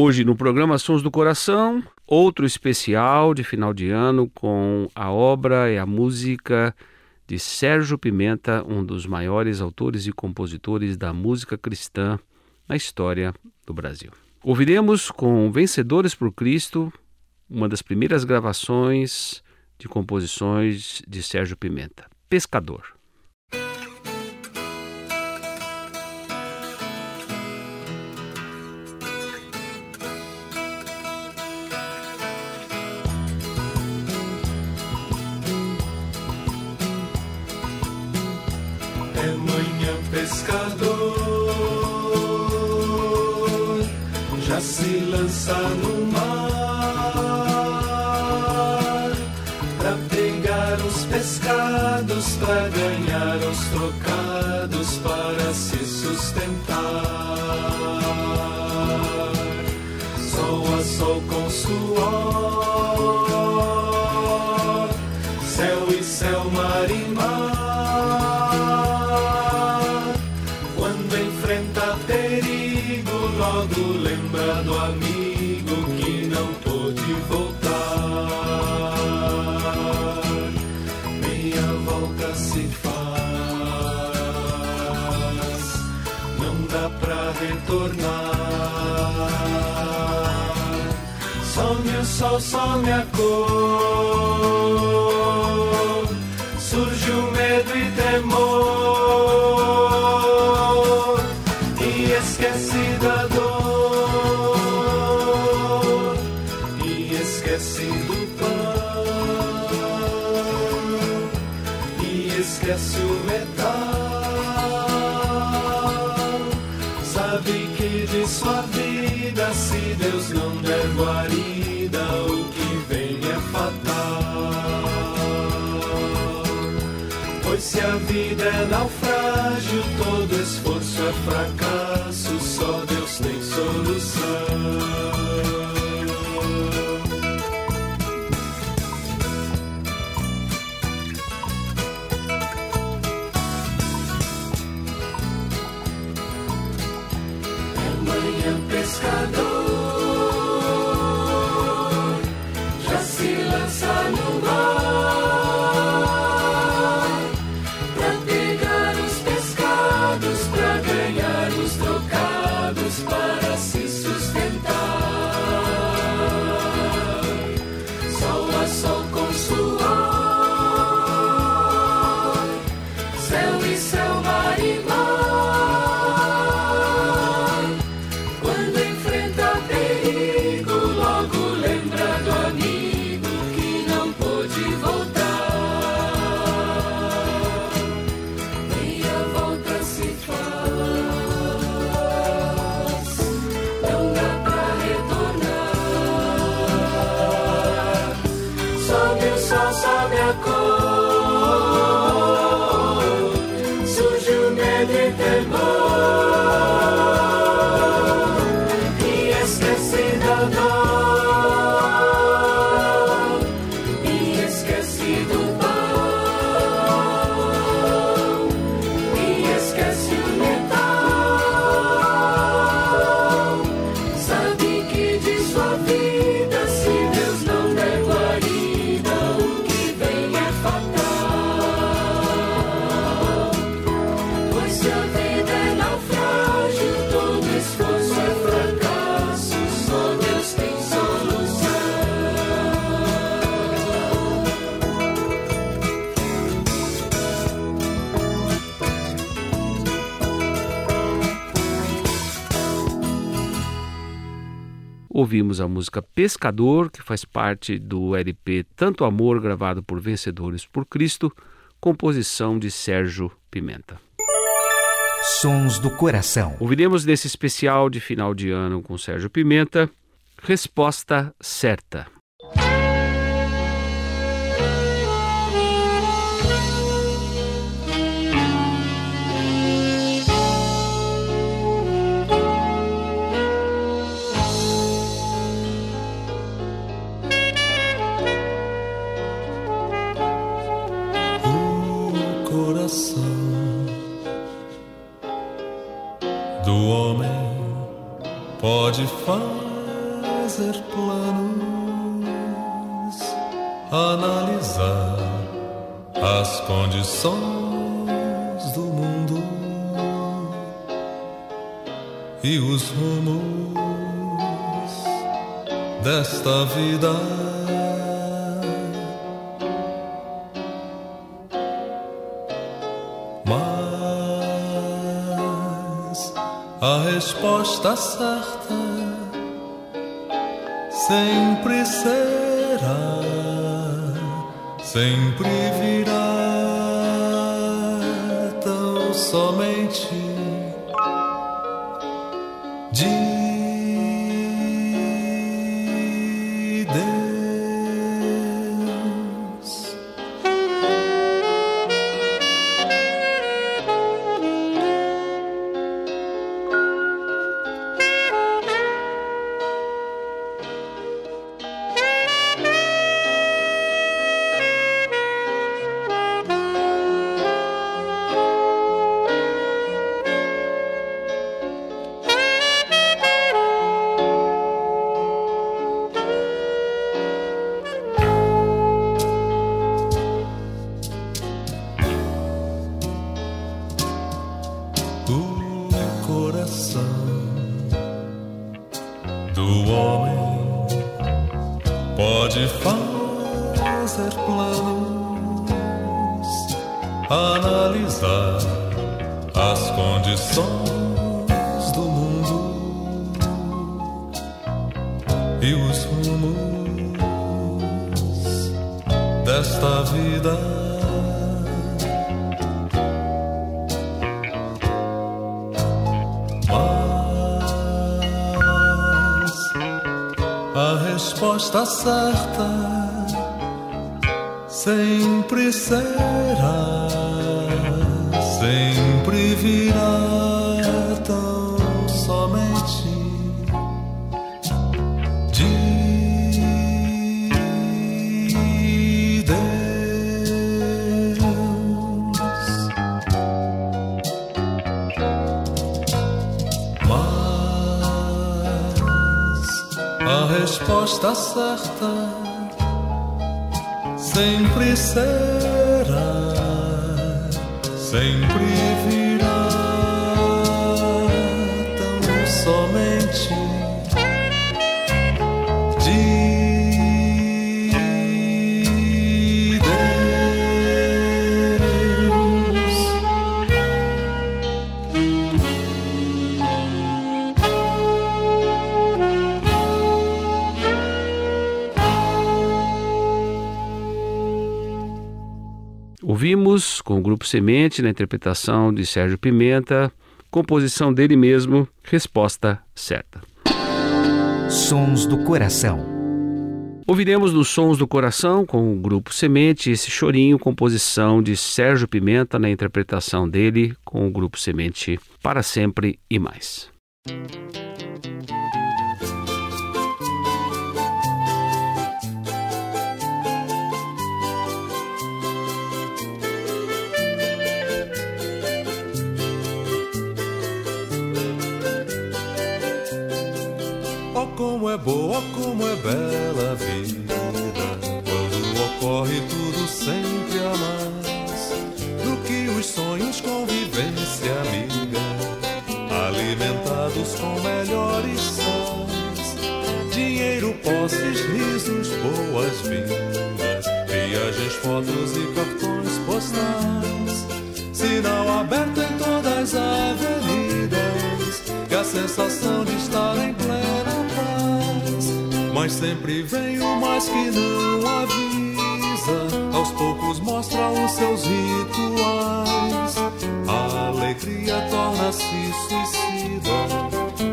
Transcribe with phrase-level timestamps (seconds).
[0.00, 5.72] Hoje no programa Sons do Coração, outro especial de final de ano com a obra
[5.72, 6.72] e a música
[7.26, 12.16] de Sérgio Pimenta, um dos maiores autores e compositores da música cristã
[12.68, 13.34] na história
[13.66, 14.12] do Brasil.
[14.44, 16.92] Ouviremos com Vencedores por Cristo,
[17.50, 19.42] uma das primeiras gravações
[19.80, 22.97] de composições de Sérgio Pimenta, Pescador.
[60.96, 61.98] Sol com suor,
[65.44, 66.90] céu e céu, mar
[92.38, 93.58] Some o sol, some a cor,
[96.60, 98.38] surge o medo e temor,
[101.80, 104.56] e esquece da dor,
[106.84, 106.86] e
[107.20, 109.04] esquece do pão,
[112.04, 112.06] e
[112.40, 113.57] esquece o metal.
[128.78, 131.77] Naufrágio, todo esforço é fracasso,
[255.58, 260.86] ouvimos a música Pescador, que faz parte do LP Tanto Amor, gravado por Vencedores por
[260.86, 261.34] Cristo,
[261.80, 264.00] composição de Sérgio Pimenta.
[265.40, 266.56] Sons do Coração.
[266.60, 269.90] Ouviremos nesse especial de final de ano com Sérgio Pimenta,
[270.42, 272.17] Resposta Certa.
[298.98, 299.06] Pode
[300.22, 302.34] fazer planos,
[303.92, 305.16] analisar
[306.20, 307.38] as condições
[308.74, 309.40] do mundo
[312.42, 313.78] e os rumos
[316.02, 317.47] desta vida.
[327.28, 328.74] Resposta certa
[330.90, 333.20] sempre será,
[334.82, 335.48] sempre
[335.78, 336.10] virá,
[338.62, 340.37] tão somente.
[421.28, 422.66] Resposta certa
[424.66, 427.06] sempre será,
[428.58, 430.47] sempre virá.
[451.08, 452.10] Resposta certa.
[454.18, 455.67] Sempre será,
[487.02, 490.12] Com o Grupo Semente, na interpretação de Sérgio Pimenta,
[490.50, 493.40] composição dele mesmo, Resposta Certa.
[494.70, 496.18] Sons do Coração.
[497.06, 502.58] Ouviremos nos Sons do Coração, com o Grupo Semente, esse chorinho, composição de Sérgio Pimenta,
[502.58, 506.90] na interpretação dele com o Grupo Semente, Para Sempre e Mais.
[524.58, 527.34] Como é boa, como é bela a vida.
[528.24, 535.20] Quando ocorre tudo sempre a mais do que os sonhos, convivência amiga,
[536.26, 540.12] alimentados com melhores sons.
[540.12, 546.97] Dinheiro, posses, risos, boas-vindas, viagens, fotos e cartões postais.
[555.98, 559.76] Sempre vem o mais que não avisa.
[559.76, 563.16] Aos poucos mostra os seus rituais.
[563.66, 565.42] A alegria torna-se
[565.88, 566.78] suicida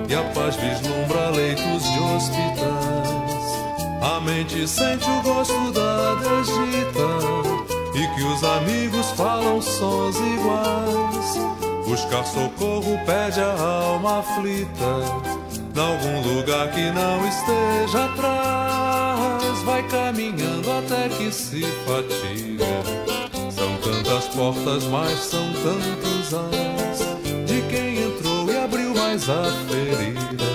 [0.07, 3.25] e a paz vislumbra leitos de hospitais.
[4.03, 7.09] A mente sente o gosto da desdita
[7.95, 11.39] e que os amigos falam sons iguais.
[11.87, 15.44] Buscar socorro pede a alma aflita
[15.75, 22.65] Nalgum lugar que não esteja atrás, vai caminhando até que se fatiga.
[23.51, 26.99] São tantas portas, mas são tantos ais
[27.45, 30.45] de quem entrou e abriu mais a ferida.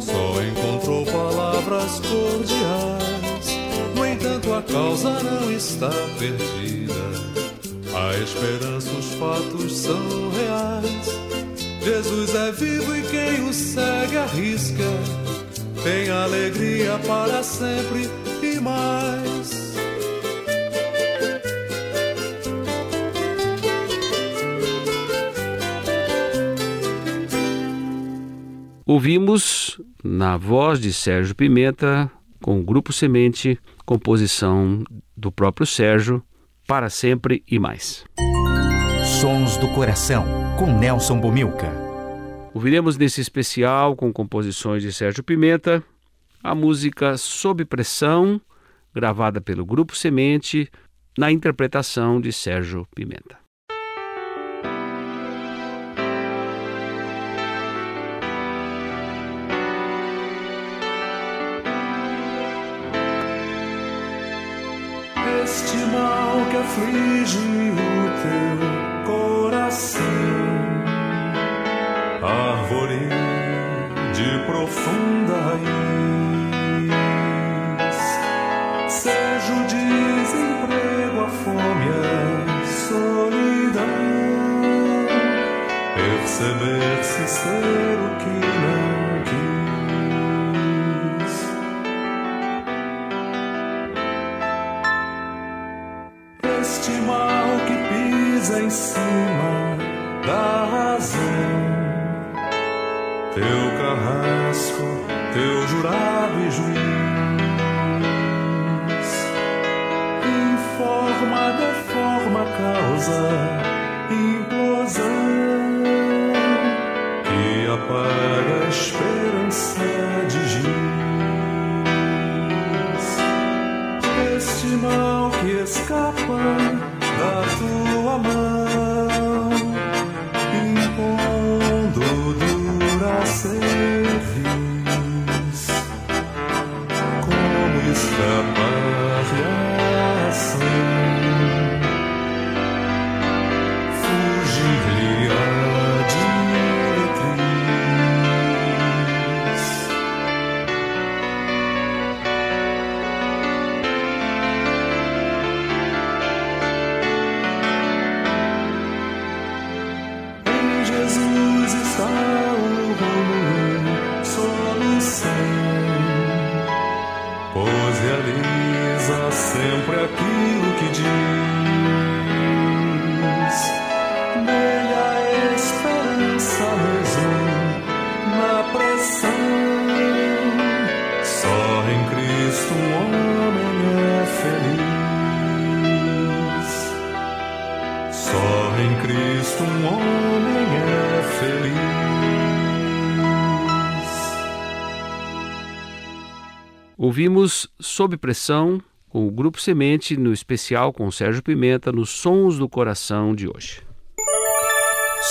[0.00, 3.58] Só encontrou palavras cordiais.
[3.96, 6.94] No entanto, a causa não está perdida.
[7.96, 11.15] A esperança, os fatos são reais
[11.86, 14.82] Jesus é vivo e quem o segue arrisca.
[15.84, 18.10] Tem alegria para sempre
[18.42, 19.76] e mais.
[28.84, 32.10] Ouvimos na voz de Sérgio Pimenta,
[32.42, 34.82] com o Grupo Semente, composição
[35.16, 36.20] do próprio Sérgio,
[36.66, 38.04] Para Sempre e Mais.
[39.20, 41.70] Sons do Coração com Nelson Bomilca.
[42.54, 45.84] Ouviremos nesse especial, com composições de Sérgio Pimenta,
[46.42, 48.40] a música Sob Pressão,
[48.94, 50.70] gravada pelo Grupo Semente,
[51.18, 53.38] na interpretação de Sérgio Pimenta.
[65.44, 70.35] Este mal que aflige o teu coração
[74.66, 75.75] 风大雨。
[197.26, 203.34] Ouvimos Sob Pressão com o Grupo Semente, no especial com Sérgio Pimenta, nos Sons do Coração
[203.34, 203.82] de hoje.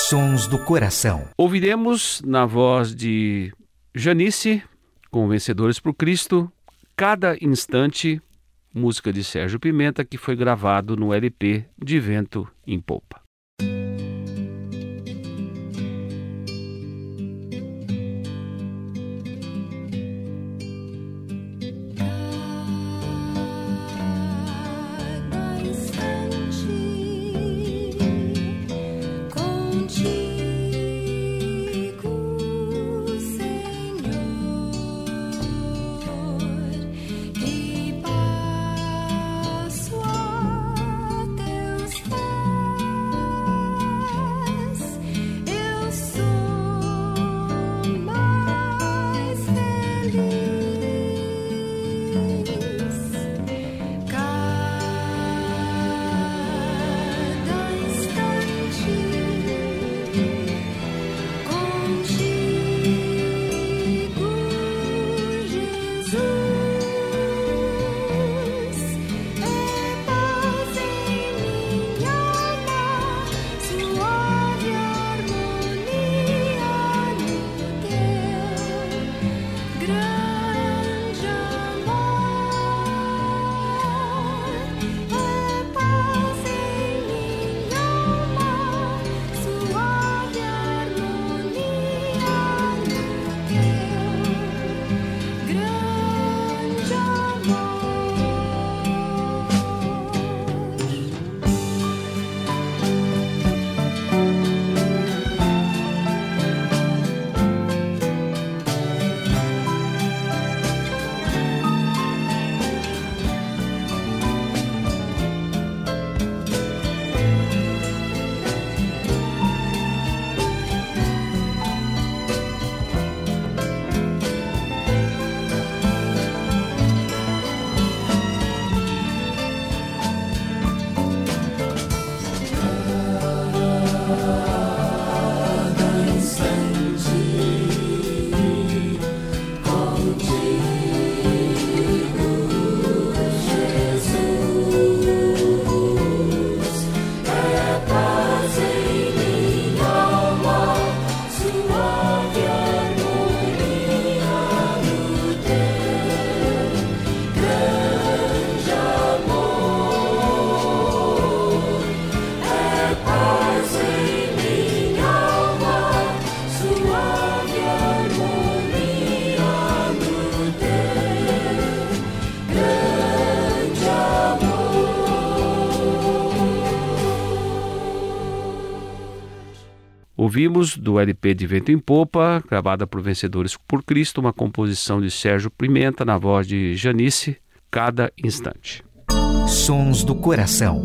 [0.09, 1.25] Sons do Coração.
[1.37, 3.53] Ouviremos na voz de
[3.95, 4.61] Janice,
[5.09, 6.51] com Vencedores por Cristo,
[6.97, 8.21] Cada Instante,
[8.73, 13.25] música de Sérgio Pimenta, que foi gravado no LP de Vento em Polpa.
[180.36, 185.10] Ouvimos do LP de Vento em Popa, gravada por Vencedores por Cristo, uma composição de
[185.10, 187.38] Sérgio Pimenta na voz de Janice,
[187.71, 188.84] Cada Instante.
[189.48, 190.84] Sons do Coração.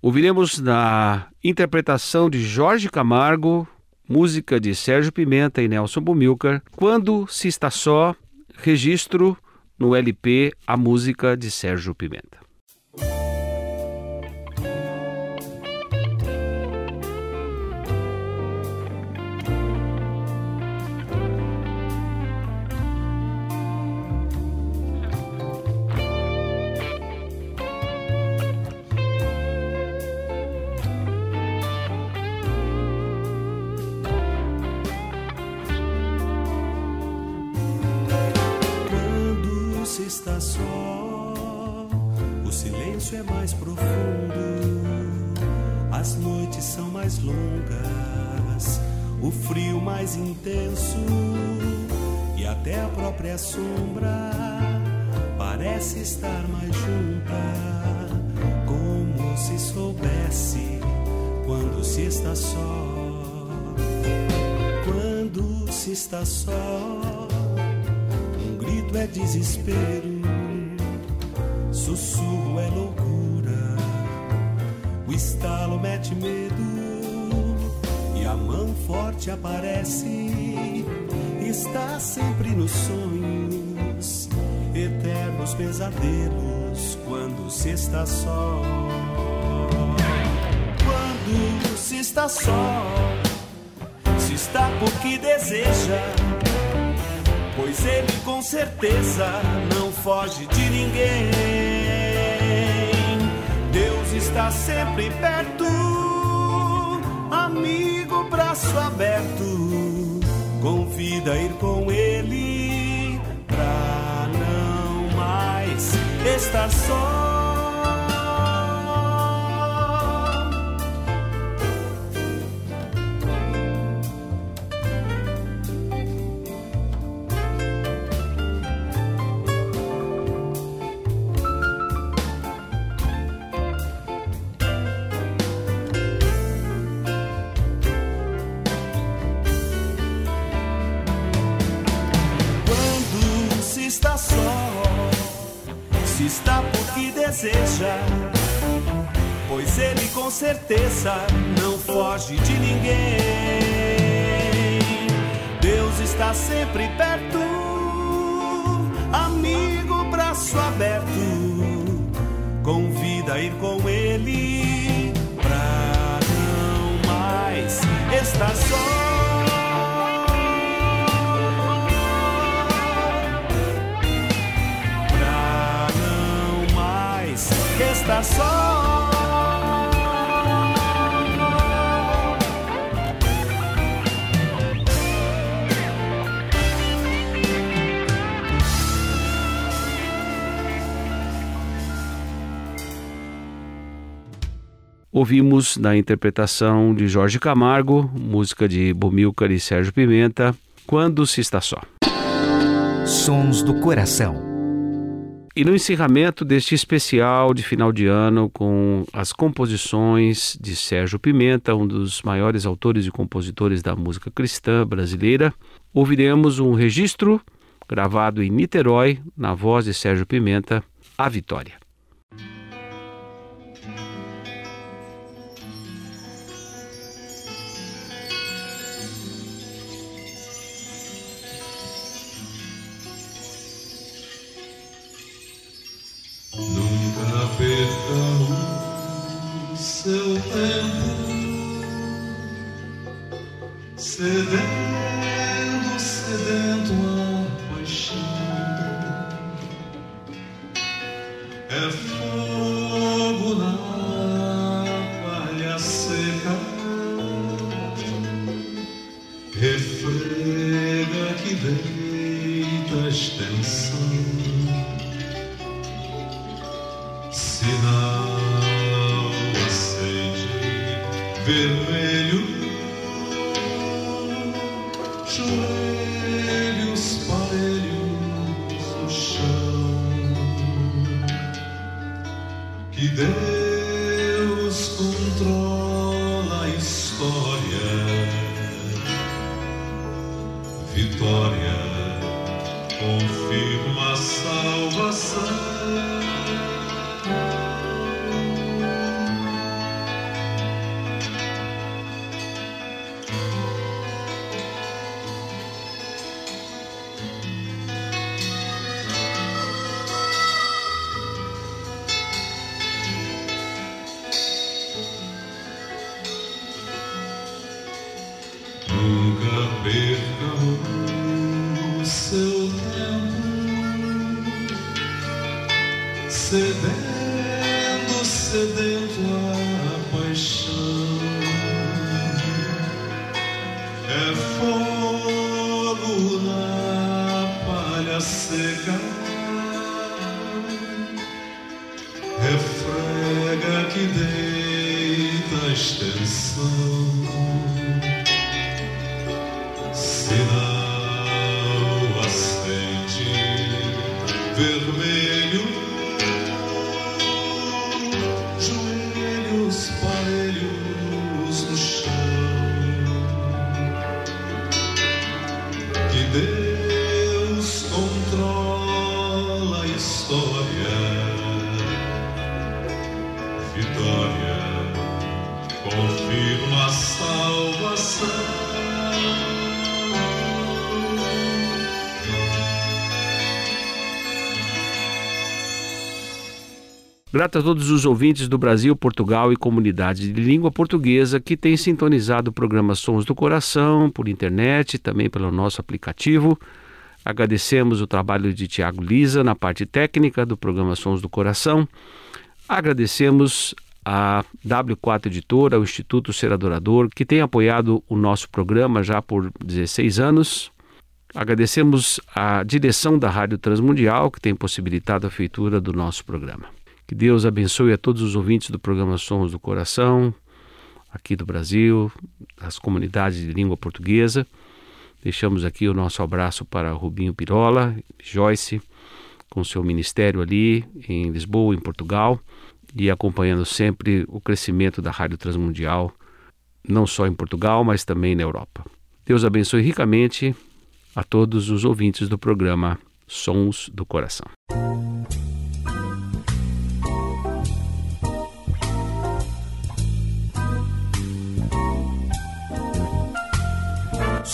[0.00, 3.66] Ouviremos na interpretação de Jorge Camargo,
[4.08, 8.14] música de Sérgio Pimenta e Nelson Bumilcar, Quando se está só,
[8.54, 9.36] registro
[9.76, 12.41] no LP a música de Sérgio Pimenta.
[43.22, 43.84] Mais profundo,
[45.90, 48.80] as noites são mais longas,
[49.22, 50.96] o frio mais intenso
[52.36, 54.30] e até a própria sombra
[55.38, 57.42] parece estar mais junta,
[58.66, 60.80] como se soubesse
[61.46, 62.92] quando se está só.
[64.84, 67.28] Quando se está só
[68.92, 70.22] grito é desespero,
[71.72, 72.81] sussurro é loucura,
[75.12, 76.54] o estalo mete medo
[78.16, 80.30] e a mão forte aparece.
[81.40, 84.28] Está sempre nos sonhos,
[84.74, 88.62] eternos pesadelos, quando se está só.
[90.82, 92.82] Quando se está só,
[94.18, 96.00] se está porque deseja
[97.54, 99.26] pois ele com certeza
[99.74, 101.71] não foge de ninguém.
[104.32, 105.66] Está sempre perto,
[107.30, 110.20] amigo, braço aberto,
[110.62, 115.92] convida a ir com ele pra não mais
[116.24, 117.31] estar só.
[147.82, 147.98] Deseja,
[149.48, 151.14] pois ele com certeza
[151.60, 153.18] não foge de ninguém.
[155.60, 157.38] Deus está sempre perto,
[159.12, 162.12] amigo, braço aberto,
[162.62, 167.80] convida a ir com ele pra não mais
[168.22, 169.01] estar só.
[178.02, 179.12] Estar só.
[195.12, 201.60] Ouvimos na interpretação de Jorge Camargo, música de Bomilcar e Sérgio Pimenta, Quando se está
[201.60, 201.80] só.
[203.06, 204.51] Sons do Coração.
[205.54, 211.74] E no encerramento deste especial de final de ano, com as composições de Sérgio Pimenta,
[211.74, 215.52] um dos maiores autores e compositores da música cristã brasileira,
[215.92, 217.38] ouviremos um registro
[217.86, 220.82] gravado em Niterói, na voz de Sérgio Pimenta,
[221.18, 221.81] A Vitória.
[283.10, 283.51] No
[328.52, 329.51] sedento
[387.32, 391.78] Grato a todos os ouvintes do Brasil, Portugal e comunidades de língua portuguesa que têm
[391.78, 396.58] sintonizado o programa Sons do Coração por internet, também pelo nosso aplicativo.
[397.24, 401.88] Agradecemos o trabalho de Tiago Lisa na parte técnica do programa Sons do Coração.
[402.68, 409.22] Agradecemos a W4 Editora, o Instituto Ser Adorador, que tem apoiado o nosso programa já
[409.22, 410.70] por 16 anos.
[411.34, 416.81] Agradecemos a direção da Rádio Transmundial, que tem possibilitado a feitura do nosso programa.
[417.06, 420.34] Que Deus abençoe a todos os ouvintes do programa Sons do Coração,
[421.10, 422.10] aqui do Brasil,
[422.60, 424.46] as comunidades de língua portuguesa.
[425.22, 428.80] Deixamos aqui o nosso abraço para Rubinho Pirola, Joyce,
[429.50, 432.40] com seu ministério ali em Lisboa, em Portugal,
[432.96, 436.12] e acompanhando sempre o crescimento da Rádio Transmundial,
[436.88, 438.84] não só em Portugal, mas também na Europa.
[439.24, 440.54] Deus abençoe ricamente
[441.14, 444.46] a todos os ouvintes do programa Sons do Coração.